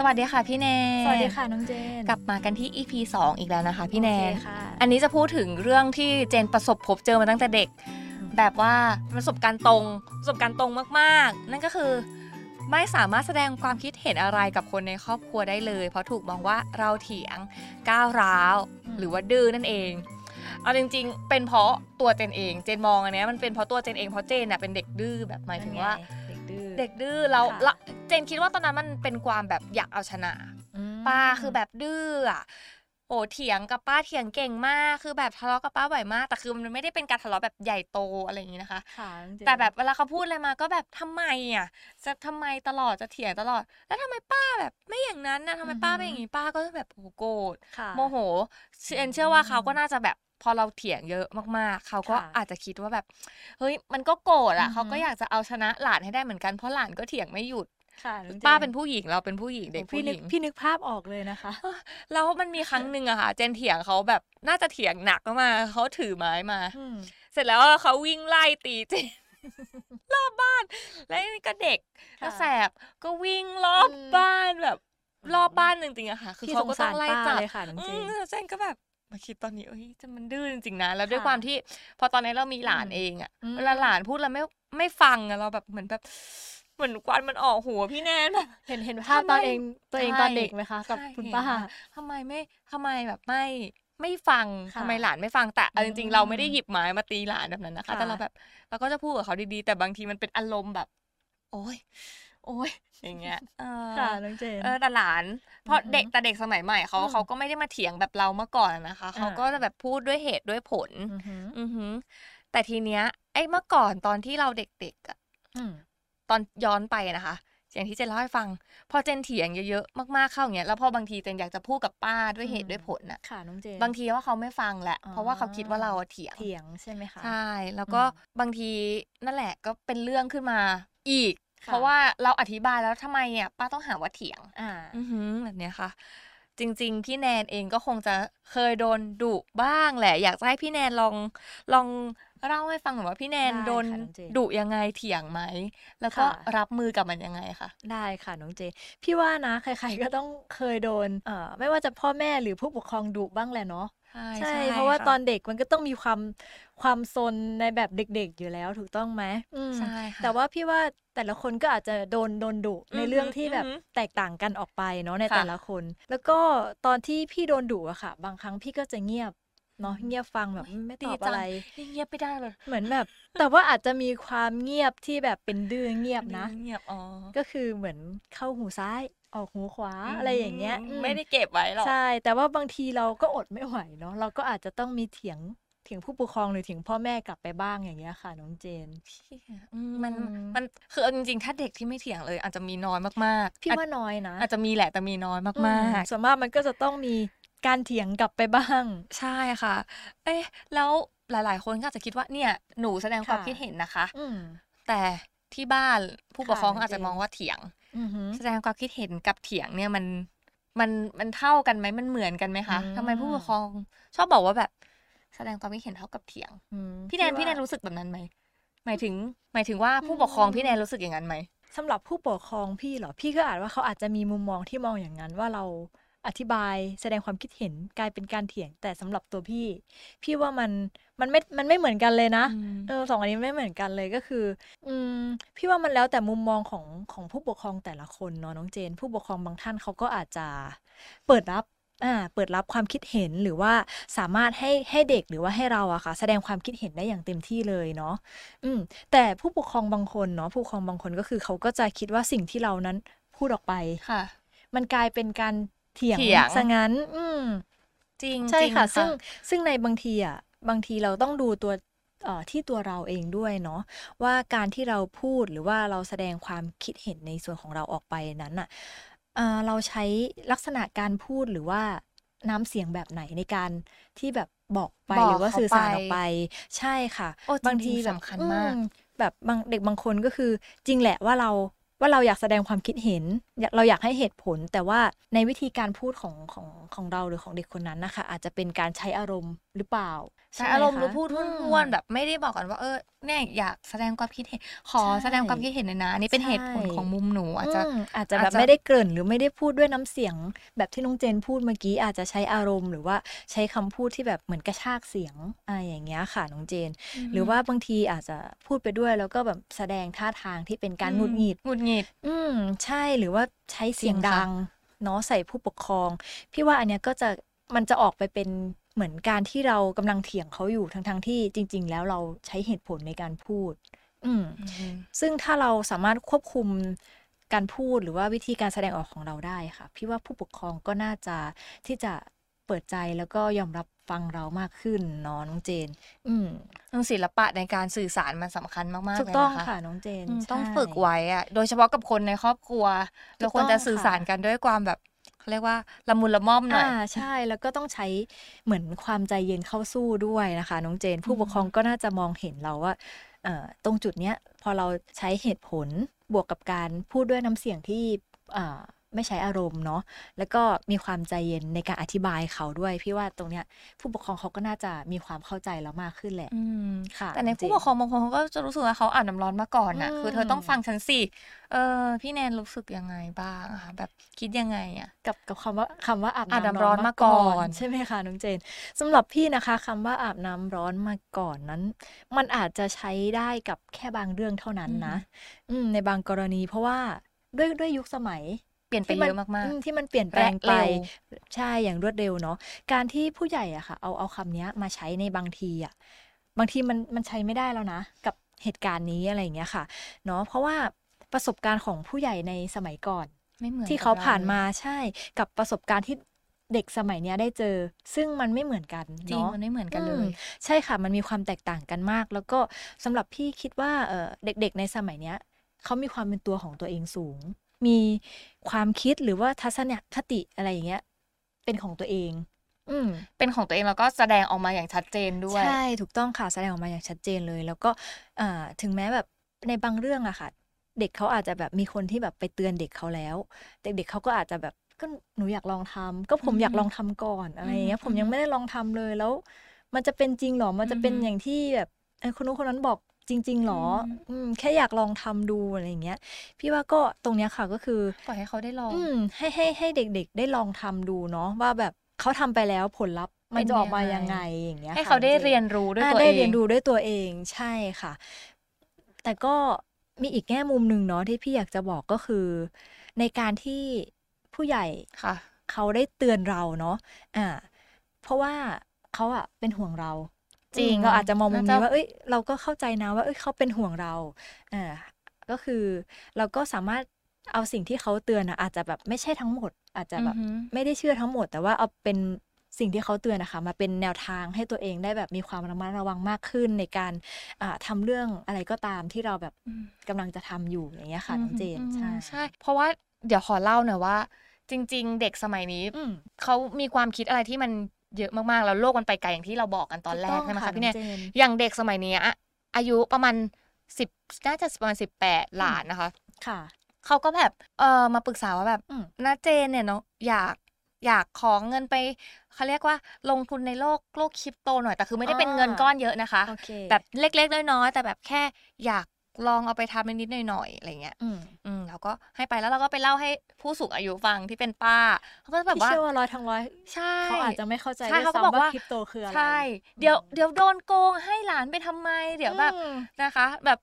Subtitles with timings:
[0.00, 0.66] สวัสดีค่ะพี่แน
[1.02, 7.68] นสวัสดีค่ะน้องเจน กลับมากันที่ EP 2 อีกแล้วนะคะ พี่แนนโอเคค่ะอันนี้จะพูดถึงเรื่องที่เจนประสบพบเจอมาตั้งแต่เด็ก
[8.36, 8.74] แบบว่า
[9.14, 9.84] ประสบการณ์ตรง
[10.20, 11.92] ประสบการณ์ตรงมากๆ นั่นก็คือ
[12.70, 17.38] ไม่สามารถแสดงความคิดเห็นอะไรกับคนในครอบครัวได้เลย เพราะถูกมองว่าเราเถียง
[17.90, 18.56] ก้าวร้าว
[18.98, 19.90] หรือว่าดื้อนั่นเอง
[20.62, 27.72] เอาจริงๆ เป็นเพราะตัวเจนเอง เจนมองอันเนี้ยมันเป็นเพราะตัวเจนเองเพราะเจนน่ะเป็นเด็กดื้อแบบหมายถึงว่าเด็กดื้อ เด็กดื้อเราค่ะเรา
[28.08, 30.32] เจนคิดว่าตอนนั้นมันเป็นความแบบอยากเอาชนะ
[30.96, 32.42] มป้าคือแบบดื้ออะ
[33.08, 41.22] โอ้เถียงกับป้าเถียงเก่งมาก คือแบบทะเลาะกับป้าบ่อยมาก แต่คือมันไม่ได้เป็นการทะเลาะแบบใหญ่โตอะไรอย่างนี้นะคะค่ะน้องเจนแต่แบบเวลาเขาพูดอะไรมาก็แบบทำไม
[41.54, 41.66] อะ
[42.04, 48.16] จะทำไมตลอดจะเถียงตลอด แล้วทำไมป้าแบบไม่อย่างนั้นนะทำไมป้าเป็นอย่างนี้ป้าก็แบบโอ้โหโกรธค่ะโมโห
[48.96, 51.26] เอ็นเชื่อว่าเขาก็น่าจะแบบ พอเราเถียงเยอะ
[51.58, 53.04] มากๆ เขาก็ค่ะอาจจะคิดว่าแบบ
[53.58, 57.66] เฮ้ย มันก็โกรธอะอือฮึเขาก็อยากจะเอาชนะหลานให้ได้เหมือนกัน เพราะหลานก็เถียงไม่หยุด
[58.02, 61.52] ค่ะน้องจป้าเป็นผู้หญิงเราเป็นผู้หญิงเด็กพี่ผู้หนึกญิงพี่นึกภาพออกเลยนะคะ
[62.12, 66.96] แล้วมันมีครั้งหนึ่งอะค่ะ เจนเถียงเขาแบบน่าจะเถียงหนักมากๆเขาถือไม้มาอืม
[67.32, 69.06] เสร็จแล้วเขาวิ่งไล่ตีเจน
[70.14, 70.64] รอบบ้าน
[71.08, 71.78] แล้วนี่ก็เด็ก
[72.20, 72.70] ค่ะก็แสบ
[73.04, 74.78] ก็วิ่งรอบอืมบ้านแบบ
[75.34, 78.76] รอบบ้านจริงๆอะค่ะ คือพี่เขาสงก็สาต้อรงไล่ป้าจับเลยค่ะน้องอืเจนมเจนก็แบบ
[79.10, 81.56] มาคิดตอนนี้เอ้ยจะมันดื้อจริงๆนะ แล้วด้วยค่ะความที่
[81.98, 84.42] พอตอนนี้เรามีหลานอืมเองอะอืมเวลาหลานพูดแล้วไม่
[84.78, 86.02] ไม่ฟังอะเราแบบเหมือนแบบ
[86.76, 89.58] เหมือนควันมันออกหัวพี่แนนแบบเห็นเห็นภาพทำไมตอนเอง
[89.92, 91.58] ตัวเองใช่ตอนเด็กไหมคะ กับใช่คุณเห็นป้าค่ะ
[91.94, 92.38] ทำไมไม่
[92.70, 93.44] ทำไมแบบไม่
[94.02, 98.32] ไม่ฟังค่ะทำไมหลานไม่ฟังแต่เอาจริงๆเราไม่ได้อืมหยิบไม้มาตีหลานแบบนั้นนะคะค่ะแต่เราแบบ
[98.68, 100.88] เราก็จะพูดกับเขาดีๆ แต่บางทีมันเป็นอารมณ์แบบ
[101.50, 101.76] โอ้ย
[102.48, 102.70] โอ้ย
[103.02, 103.64] อย่างเงี้ยเออ
[103.94, 105.24] ค่ะน้องเจนเออแต่หลาน
[105.64, 111.92] เพราะอือฮึเด็กแต่เด็กสมัยใหม่เขาอืมเขาก็ไม่ได้มาเถียงแบบเราเมื่อก่อนอะนะคะเขาอ่าก็จะแบบพูดด้วยเหตุด้วยผลอือหืออือหือ
[112.50, 115.18] แต่ทีเนี้ยไอ้เมื่อก่อนตอนที่เราเด็กๆอะ
[115.56, 115.72] อืม
[116.30, 117.34] ตอนย้อนไปนะคะ
[117.74, 118.48] อย่างที่เจนเล่าให้ฟัง
[118.90, 127.30] พอเจนเถียงเยอะๆมากๆเข้าอย่างเงี้ยแล้วพอบางทีเจนอยากจะพูดกับป้าด้วยเหตุอืมด้วยผลน่ะค่ะน้องเจนบางทีว่าเขาไม่ฟังแหละอ๋อเพราะว่าเขาคิดว่าเราเถียงเถียงใช่ไหมคะใช่
[127.76, 128.06] แล้วก็อืม
[128.40, 128.64] บางที
[129.24, 130.60] นั่นแหละก็เป็นเรื่องขึ้นมา
[131.10, 135.90] อีกค่ะ เพราะว่าเราอธิบายแล้วทำไมอะป้าต้องหาว่าเถียง อ่าอือหือแบบเนี้ยค่ะ
[136.58, 138.14] จริง ๆ พี่แนนเองก็คงจะ
[138.50, 139.26] เคยโดนดุ
[139.62, 141.16] บ้างแหละ อยากจะให้พี่แนนลอง
[141.72, 141.88] ลอง
[142.46, 145.40] เล่าให้ฟังหน่อยว่าพี่แนนได้โดนค่ะน้องเจนดุยังไงเถียงไหม
[146.00, 156.20] แล้วก็ค่ะรับมือกับมันยังไงคะได้ค่ะน้องเจนพี่ว่านะใครๆก็ต้องเคยโดนเอ่อไม่ว่าจะพ่อแม่หรือผู้ปกครองดุบ้างแหละเนาะใช่ใช่ใช่ เพราะว่าค่ตอนเด็กมันก็ต้องมีความ
[156.80, 159.24] ความซนในแบบเด็กๆอยู่แล้วถูกต้องไหม
[159.54, 159.86] อืมใช่
[160.18, 160.80] ค่ะแต่ว่าพี่ว่า
[161.14, 166.38] แต่ละคนก็อาจจะโดนโดนดุในอือฮึเรื่องที่แบบอือฮึแตกต่างกันออกไปเนาะในค่ะแต่ละคน แล้วก็
[166.86, 169.32] ตอนที่พี่โดนดุอะค่ะ บางครั้งพี่ก็จะเงียบ
[169.80, 171.40] เนาะเงียบฟังแบบไม่ตอบอะไร
[171.92, 173.06] เงียบไม่ได้เลย เหมือนแบบ
[173.38, 177.00] แต่ว่าอาจจะมีความเงียบที่แบบเป็นดื้อเงียบนะเงียบอ๋อ
[177.36, 177.98] ก็คือเหมือน
[178.34, 179.02] เข้าหูซ้าย
[179.34, 185.40] ออกหูขวาอะไรอย่างเงี้ยมอืมไม่ได้เก็บไว้หรอกใช่ แต่ว่าบางทีเราก็อดไม่ไหวเนาะเราก็อาจจะต้องมีเถียง
[185.82, 188.88] เถียงผู้ปกครองหรือเถียงพ่อแม่กลับไปบ้างอย่างเงี้ยค่ะน้องเจน
[189.72, 197.14] อืมมันอืมมันคือเอาจริงๆถ้าเด็กที่ไม่เถียงเลย อาจจะมีน้อยมากๆพี่อาจว่าน้อยนะอาจจะมีแหละแต่มีน้อยอืมากส่วนมากมันก็จะต้องมี
[197.66, 199.28] การเถียงกลับไปบ้างๆใช่
[199.62, 199.74] ค่ะ
[200.24, 200.42] เอ๊ะ
[200.74, 200.90] แล้ว
[201.30, 202.50] หลาย ๆ คนก็อาจจะคิดว่าเนี่ย
[202.80, 204.36] หนูแสดงความค่ะคิดเห็นนะคะอืม
[204.88, 205.02] แต่
[205.54, 206.00] ที่บ้าน
[206.34, 207.77] ผู้ปกครองค่ะอาจจะจริงมองว่าเถียงอือหือ
[208.36, 210.04] แสดงความคิดเห็นกับเถียงเนี่ยมัน
[210.80, 210.90] มัน
[211.20, 213.66] มันเท่ากันไหมมันเหมือนกันไหมคะอืมทำไมผู้ปกครอง
[214.16, 214.70] ชอบบอกว่าแบบ
[215.36, 218.18] แสดงความคิดเห็นเท่ากับเถียงอืมพี่แนนว่าพี่แนนรู้สึกแบบนั้นไหม
[218.86, 219.14] หมายถึง
[219.54, 221.34] หมายถึงว่าผู้ปกครองอืมพี่แนนรู้สึกอย่างนั้นไหม
[221.76, 225.64] สำหรับผู้ปกครองพี่เหรอพี่ก็อาจว่าเขาอาจจะมีมุมมองที่มองอย่างนั้นว่าเรา
[226.26, 229.66] อธิบายแสดงความคิดเห็นกลายเป็นการเถียง แต่สำหรับตัวพี่
[230.22, 230.70] พี่ว่ามัน
[231.20, 234.44] มันไม่มันไม่เหมือนกันเลยนะอืมเออสองอันนี้ไม่เหมือนกันเลยก็คือ
[234.86, 235.20] อืม
[235.56, 240.46] พี่ว่ามันแล้วแต่มุมมองของของผู้ปกครองแต่ละคนเนาะน้องเจน ผู้ปกครองบางท่านเขาก็อาจจะ
[241.26, 241.64] เปิดรับ
[242.04, 243.72] อ่าเปิดรับความคิดเห็นหรือว่า
[244.18, 248.14] สามารถให้ให้เด็กหรือว่าให้เราอะค่ะ แสดงความคิดเห็นได้อย่างเต็มที่เลยเนาะ
[248.64, 248.78] อืม
[249.12, 252.96] แต่ผู้ปกครองบางคนเนาะผู้ปกครองบางคนก็คือเขาก็จะคิดว่าสิ่งที่เรานั้น
[253.36, 253.74] พูดออกไป
[254.10, 254.22] ค่ะ
[254.74, 255.54] มันกลายเป็นการ
[255.98, 257.42] เถียงเถียงซะงั้น อืม
[258.22, 259.08] จริงใช่จริงค่ะ ซึ่ง
[259.48, 260.36] ซึ่งในบางทีอะ
[260.68, 261.72] บางทีเราต้องดูตัว
[262.24, 263.80] เอ่อที่ตัวเราเองด้วยเนาะ
[264.22, 268.68] ว่าการที่เราพูดหรือว่าเราแสดงความคิดเห็นในส่วนของเราออกไปนั้นอะ
[269.34, 270.04] เอ่อเราใช้
[270.52, 271.82] ลักษณะการพูดหรือว่า
[272.50, 273.70] น้ำเสียงแบบไหนในการ
[274.18, 276.16] ที่แบบบอกไปบอกหรือว่าเขาสื่อสารไปออกไป
[276.78, 278.78] ใช่ค่ะโอ้บางทีจริงๆแบบสำคัญมากอื
[279.18, 280.50] แบบบางเด็กบางคนก็คือ
[280.86, 281.50] จริงแหละว่าเรา
[282.00, 283.24] ว่าเราอยากแสดงความคิดเห็น
[283.76, 285.00] เราอยากให้เหตุผล แต่ว่า
[285.34, 290.12] ในวิธีการพูดของของของเราหรือของเด็กคนนั้นนะคะอาจจะเป็นการใช้อารมณ์หรือเปล่า
[290.56, 300.34] ใช้ไหอารมณ์หรือคะพูดอืมห้วนๆแบบไม่ได้บอกกันว่าเออเนี่ยอยากแสดงความคิดเห็นขอใช่แสดงความคิดเห็นหน่อยนะอันนี่เป็นใช่เหตุผลของมุมหนูอาจจะอืมอาจจะแบอาบจจะไม่ได้เกริ่นหรือไม่ได้พูดด้วยน้ำเสียง
[300.76, 303.16] แบบที่น้องเจนพูดเมื่อกี้อาจจะใช้อารมณ์ หรือว่า
[303.52, 305.34] ใช้คำพูดที่แบบเหมือนกระชากเสียง
[305.66, 306.90] อะไรอย่างเงี้ยค่ะน้องเจน
[307.32, 312.52] หรือว่าบางทีอาจจะพูดไปด้วยแล้วก็แบบแสดงท่าทางที่เป็นการหงุดหงิดหงุดหงิด อืม
[312.84, 314.50] ใช่หรือว่าใช้เสียงจริงค่ะดัง
[315.04, 316.10] เนาะใส่ผู้ปกครอง
[316.52, 317.28] พี่ว่าอันเนี้ยก็จะ
[317.74, 318.48] มันจะออกไปเป็น
[318.98, 323.72] เหมือนการที่เรากำลังเถียงเขาอยู่ทั้งๆที่จริง ๆ แล้วเราใช้เหตุผลในการพูด
[324.24, 324.44] อืม
[325.20, 326.68] ซึ่งถ้าเราสามารถควบคุม
[327.52, 331.36] การพูดหรือว่าวิธีการแสดงออกของเราได้ค่ะ พี่ว่าผู้ปกครองก็น่าจะ
[331.86, 332.12] ที่จะ
[332.66, 335.88] เปิดใจแล้วก็ยอมรับฟังเรามากขึ้นเนาะน้องเจน
[336.26, 336.46] อืม
[336.88, 342.84] เรื่องศิลปะในการสื่อสารมันสำคัญมากๆถูกเลยต้องนะคะค่ะน้องเจนอืมใช่ต้องฝึกไว้อะโดยเฉพาะกับคนในครอบครัว
[343.38, 344.98] ถูกเราควรจะต้องสื่อค่ะสารกันด้วยความแบบ
[345.38, 345.76] เขาเรียกว่า
[346.08, 348.06] ละมุนละม่อมหน่อยอ่าใช่แล้วก็ต้องใช้
[348.64, 352.92] เหมือนความใจเย็นเข้าสู้ด้วยนะคะ น้องเจน ผู้ปกครองก็น่าจะมองเห็นเราว่า
[353.42, 354.86] เอ่อตรงจุดเนี้ยพอเรา
[355.18, 355.88] ใช้เหตุผล
[356.32, 358.04] บวกกับการพูดด้วยน้ำเสียงที่
[358.56, 358.80] อ่า
[359.14, 360.00] ไม่ใช้อารมณ์เนาะ
[360.38, 363.64] แล้วก็มีความใจเย็นในการอธิบายเขาด้วย พี่ว่าตรงเนี้ย
[364.00, 366.84] ผู้ปกครองเขาก็น่าจะมีความเข้าใจเรามากขึ้นแหละอืม
[367.18, 371.14] ค่ะ แต่ในน้องเจนผู้ปกครองบางคนเขาก็จะรู้สึกว่าเขาอาบน้ำร้อนมาก่อนน่ะอืมคือเธอต้องฟังฉันสิ
[371.70, 371.76] เออ
[372.22, 378.58] พี่แนนรู้สึกยังไงบ้างอะคะแบบคิดยังไงอะกับกับคำว่าคำว่าอาบอาบน้ำน้ำร้ร้ออนนมามาก่ก่ออนนใช่ไหมคะน้องเจน
[379.00, 381.82] สำหรับพี่นะคะคำว่าอาบน้ำร้อนมาก่อนนั้น
[382.36, 385.16] มันอาจจะใช้ได้กับแค่บางเรื่องเท่านั้นนะ
[385.70, 386.98] อืมในบางกรณีเพราะว่า
[387.56, 388.42] ด้วยด้วยยุคสมัย
[388.88, 390.88] เปลี่ยนไปที่เยอะมากอืที่มันเปลี่ยนแปลงและไปเร็ว
[391.54, 392.56] ใช่อย่างรวดเร็วเนาะ
[392.92, 395.94] การที่ผู้ใหญ่อะค่ะ เอาเอาคำเนี้ยมาใช้ในบางทีอะ
[396.58, 399.84] บางทีมันมันใช้ไม่ได้แล้วนะ กับเหตุการณ์นี้อะไรอย่างเงี้ยค่ะ
[400.26, 400.76] เนาะเพราะว่า
[401.32, 404.98] ประสบการณ์ของผู้ใหญ่ในสมัยก่อนๆไม่เหมือนที่กับเขารผ่านลยมาใช่
[405.38, 406.16] กับประสบการณ์ที่
[406.74, 407.76] เด็กสมัยเนี้ยได้เจอ
[408.14, 410.26] ซึ่งมันไม่เหมือนกันจริงเนาะมันไม่เหมือนกันเลอืมย
[410.64, 412.58] ใช่ค่ะ มันมีความแตกต่างกันมาก แล้วก็
[413.04, 415.36] สำหรับพี่คิดว่าเอ่อเด็กๆในสมัยเนี้ย
[415.84, 417.38] เขามีความเป็นตัวของตัวเองสูง
[417.86, 417.98] มี
[418.68, 421.02] ความคิดหรือว่าทัศนคติอะไรอย่างเงี้ย
[421.64, 422.32] เป็นของตัวเอง
[422.88, 425.68] อืมเป็นของตัวเองแล้วก็แสดงออกมาอย่างชัดเจนด้วย ใช่
[426.00, 427.90] ถูกต้องค่ะแสดงออกมาอย่างชัดเจนเลย แล้วก็
[428.38, 428.44] อ่า
[428.80, 429.26] ถึงแม้แบบ
[429.68, 430.48] ในบางเรื่องอะค่ะ
[430.98, 433.36] เด็กเขาอาจจะแบบมีคนที่แบบไปเตือนเด็กเขาแล้ว
[433.82, 435.04] เด็กๆเขาก็อาจจะแบบก็
[435.36, 439.32] หนูอยากลองทำก็ผมอืมอยากลองทำก่อนอะไรอย่างเงี้ยอืมผมยังไม่ได้ลองทำเลยแล้ว
[439.94, 441.88] มันจะเป็นจริงเหรอมันจะเป็นอืมอย่างที่แบบ
[442.20, 446.18] เออคนนู้นคนนั้นบอก จริงๆหรออืมอืมแค่อยากลองทำดูอะไรอย่างเงี้ย
[446.58, 458.12] พี่ว่าก็ตรงเนี้ยค่ะก็คือปล่อยให้เขาได้ลอง อืมให้ให้ให้เด็ก ๆ ได้ลองทำดูเนาะว่าแบบเขาทำไปแล้วผลลัพธ์มันจะออกมายังไงอย่างเงี้ยให้ค่ะเขาได้จงๆเรียนรู้ด้วยอ่าตัวได้เองเรียนรู้ด้วยตัวเองใช่ค่ะ
[459.24, 459.54] แต่ก็
[460.22, 462.46] มีอีกแง่มุมหนึ่งเนาะที่พี่อยากจะบอกก็คือ
[463.18, 463.82] ในการที่
[464.54, 464.86] ผู้ใหญ่
[465.20, 465.34] ค่ะ
[465.72, 466.96] เขาได้เตือนเราเนาะ
[467.36, 467.46] อ่า
[468.22, 468.54] เพราะว่า
[469.14, 470.12] เขาอะเป็นห่วงเรา
[470.76, 474.14] จริงอืมเราอาจจะมองมุมน่านี้จะว่าเอ้ยเราก็เข้าใจนะว่าเอ้ยเขาเป็นห่วงเรา
[474.72, 474.94] อ่า
[475.50, 475.84] ก็คือ
[476.36, 477.02] เราก็สามารถ
[477.52, 482.18] เอาสิ่งที่เขาเตือนอะอาจจะแบบไม่ใช่ทั้งหมด อาจจะแบบอือหือไม่ได้เชื่อทั้งหมด แต่ว่าเอาเป็น
[482.78, 487.12] สิ่งที่เขาเตือนนะคะ มาเป็นแนวทางให้ตัวเองได้แบบมีความระมัดระวังมากขึ้นในการ
[487.62, 492.86] อ่าทำเรื่องอะไรก็ตามที่เราแบบอืมกำลังจะทำอยู่อย่างเงี้ยค่ะน้องเจนอืมใช่ใช่เพราะว่า
[493.26, 494.16] เดี๋ยวขอเล่าหน่อยว่า
[494.70, 496.10] จริง ๆ เด็กสมัยนี้อืม
[496.42, 497.70] เขามีความคิดอะไรที่มัน
[498.16, 502.34] เยอะมากๆ แล้วโลกมันไปไกลอย่างที่เราบอกกันตอนแรกถูกต้องใช่ไหมค่ะคะพี่แนนน้องเจนอย่างเด็กสมัยนี้อะ
[502.76, 503.34] อายุประมาณ
[503.98, 504.08] สิบ
[504.46, 506.08] น่าจะประมาณสิบแปดหลานนะคะ
[506.46, 506.58] ค่ะ
[507.06, 510.54] เขาก็แบบเออมาปรึกษาว่าแบบอืมน้าเจนเนี่ยเนาะอยาก
[511.06, 511.94] อยากขอเงินไป
[512.54, 512.96] เขาเรียกว่า
[513.30, 518.42] ลงทุนในโลกโลกคริปโตหน่อยแต่คือไม่ได้เป็นเงินก้อนเยอะนะคะโอเคแบบเล็กๆน้อยๆแต่แบบแค่
[518.86, 519.06] อยาก
[519.46, 523.30] ลองเอาไปทำนิดๆหน่อยๆอะไรเงี้ยอืมอืมแล้วก็ให้ไปแล้วเราก็ไปเล่าให้
[523.60, 524.98] ผู้สูงอายุฟังที่เป็นป้า
[525.42, 526.62] เขาก็จะแบบพี่ว่าเชื่อว่าร้อยทั้งร้อย
[526.94, 529.56] ใช่เขาอาจจะไม่เข้าใจใช่ด้วยเขาก็ซ้ำบอกว่าคริปโตคืออะไรใช่
[530.00, 532.92] เดี๋ยวเดี๋ยวโดนโกงให้หลานไปทำไม เดี๋ยวแบบอืม
[533.22, 533.78] นะคะ แบบ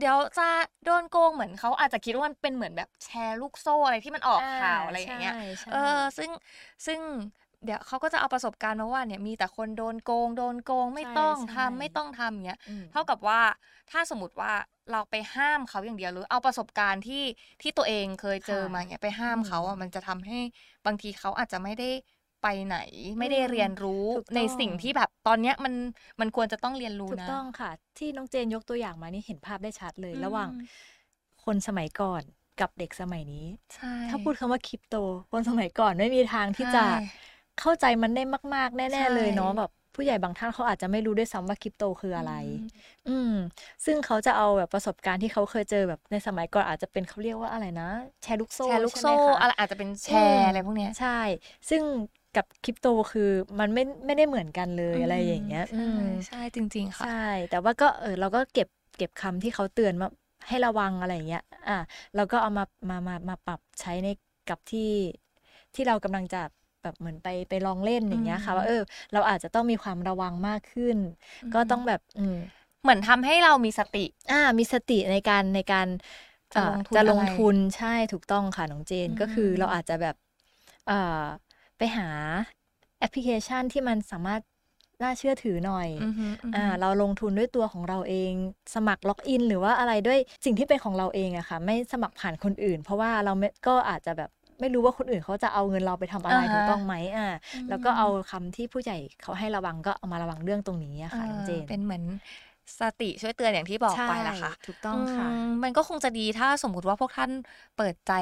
[0.00, 0.48] เดี๋ยวจะ
[0.84, 6.30] โดนโกงเหมือนเขาอาจจะคิดว่ามันเป็นเหมือนแบบแชร์ลูกโซ่อะไรที่มันออกข่าวอะไรอย่างเงี้ยใช่ใช่เออ ซึ่ง
[6.86, 7.00] ซึ่ง
[7.66, 13.40] เดี๋ยวเขาก็จะเอาประสบการณ์มาว่าเนี่ยมีแต่คนโดนโกง โดนโกงไม่ต้องใช่ทำไม่ต้องทำอย่างเงี้ยอืมเท่ากับว่า
[13.90, 14.52] ถ้าสมมติว่า
[14.92, 17.24] เราไปห้ามเขาอย่างเดียวหรือเอาประสบการณ์ที่
[17.62, 20.38] ที่ตัวเองเคยเจอค่ะมาเนี่ยไปห้ามอืมเขาอะมันจะทำให้
[20.86, 21.90] บางทีเขาอาจจะไม่ได้
[22.42, 22.78] ไปไหน
[23.18, 25.74] ไม่ได้อืมเรียนรู้ถูกต้องในสิ่งที่แบบตอนเนี้ยมัน
[26.20, 30.50] มันควรจะต้องเรียนรู้ถูกนะต้องค่ะ ที่น้องเจนยกตัวอย่างมานี่เห็นภาพได้ชัดเลยอืมระหว่าง
[31.44, 32.22] คนสมัยก่อน
[32.60, 34.96] กับเด็กสมัยนี้ใช่ถ้าพูดคำว่าคริปโต
[35.32, 37.26] คนสมัยก่อนไม่มีทางที่จะใช่
[37.60, 38.22] เข้าใจมันได้
[38.54, 42.32] มาก ๆ แน่ใช่ๆ เลยเนาะแบบผู้ใหญ่บางท่านเขาอาจจะไม่รู้ด้วยซ้ำว่าคริปโตคืออะไร
[43.08, 43.32] อืม
[43.84, 47.88] ซึ่งเขาจะเอาแบบประสบการณ์ที่เขาเคยเจอแบบในสมัยก่อนอาจจะเป็นเขาเรียกว่าอะไรนะ
[48.22, 51.20] แชร์ลูกโซ่แชร์ลูกใช่โซ่ไหมคะอะไรอาจจะเป็นแชร์อะไรพวกเนี้ยใช่
[51.68, 51.82] ซึ่ง
[52.36, 60.08] กับคริปโตคือมันไม่ไม่ได้เหมือนกันเลยอะไรอย่างเงี้ยใช่อืมใช่จริง ๆ ค่ะ ใช่ แต่ว่าก็เออเราก็เก็บเก็บคำที่เขาเตือนมา
[60.48, 61.78] ให้ระวังอะไรอย่างเงี้ย อะ
[62.16, 64.08] เราก็เอามามามามาปรับใช้ใน
[64.48, 64.90] กับที่
[65.74, 66.42] ที่เรากำลังจะ
[66.86, 70.96] แบบเหมือนไปไปลองเล่นอย่างเงี้ยค่ะอืมว่าเออ เราอาจจะต้องมีความระวังมากขึ้น
[71.54, 72.38] ก็ต้องแบบอืม
[72.82, 75.88] เหมือนทำให้เรามีสติ อ่า มีสติในการในการ
[76.54, 80.16] จะเอ่อลงทุนจะลงอะไรทุนใช่ถูกต้องค่ะน้องเจนอืมก็คือเราอาจจะแบบ
[80.86, 81.22] เอ่อ
[81.78, 82.08] ไปหา
[82.98, 84.40] แอปพลิเคชันที่มันสามารถ
[85.02, 88.32] น่าเชื่อถือหน่อยอือฮึอือฮึอ่าเราลงทุนด้วยตัวของเราเอง
[88.74, 102.04] สมัครล็อกอิน หรือว่าอะไรด้วยสิ่งที่เป็นของเราเองอะค่ะ ไม่สมัครผ่านคนอื่น เพราะว่าเราไม่ก็อาจจะแบบ ไม่รู้ว่าคนอื่นเขาจะเอาเงินเราไปทำอะไรอ่าฮะถูกต้องไหมอ่าอืมแล้วก็เอาคำที่ผู้ใหญ่เขาให้ระวังก็เอามาระวังเรื่องตรงนี้อะค่ะน้องเจนเออเป็นเหมือน
[102.78, 107.30] สติช่วยเตือนอย่างที่บอกใช่ไปละค่ะ ถูกต้องค่ะมมันก็คงจะดีถ้าสมมุติว่าพวกท่าน
[107.76, 108.12] เปิดใจ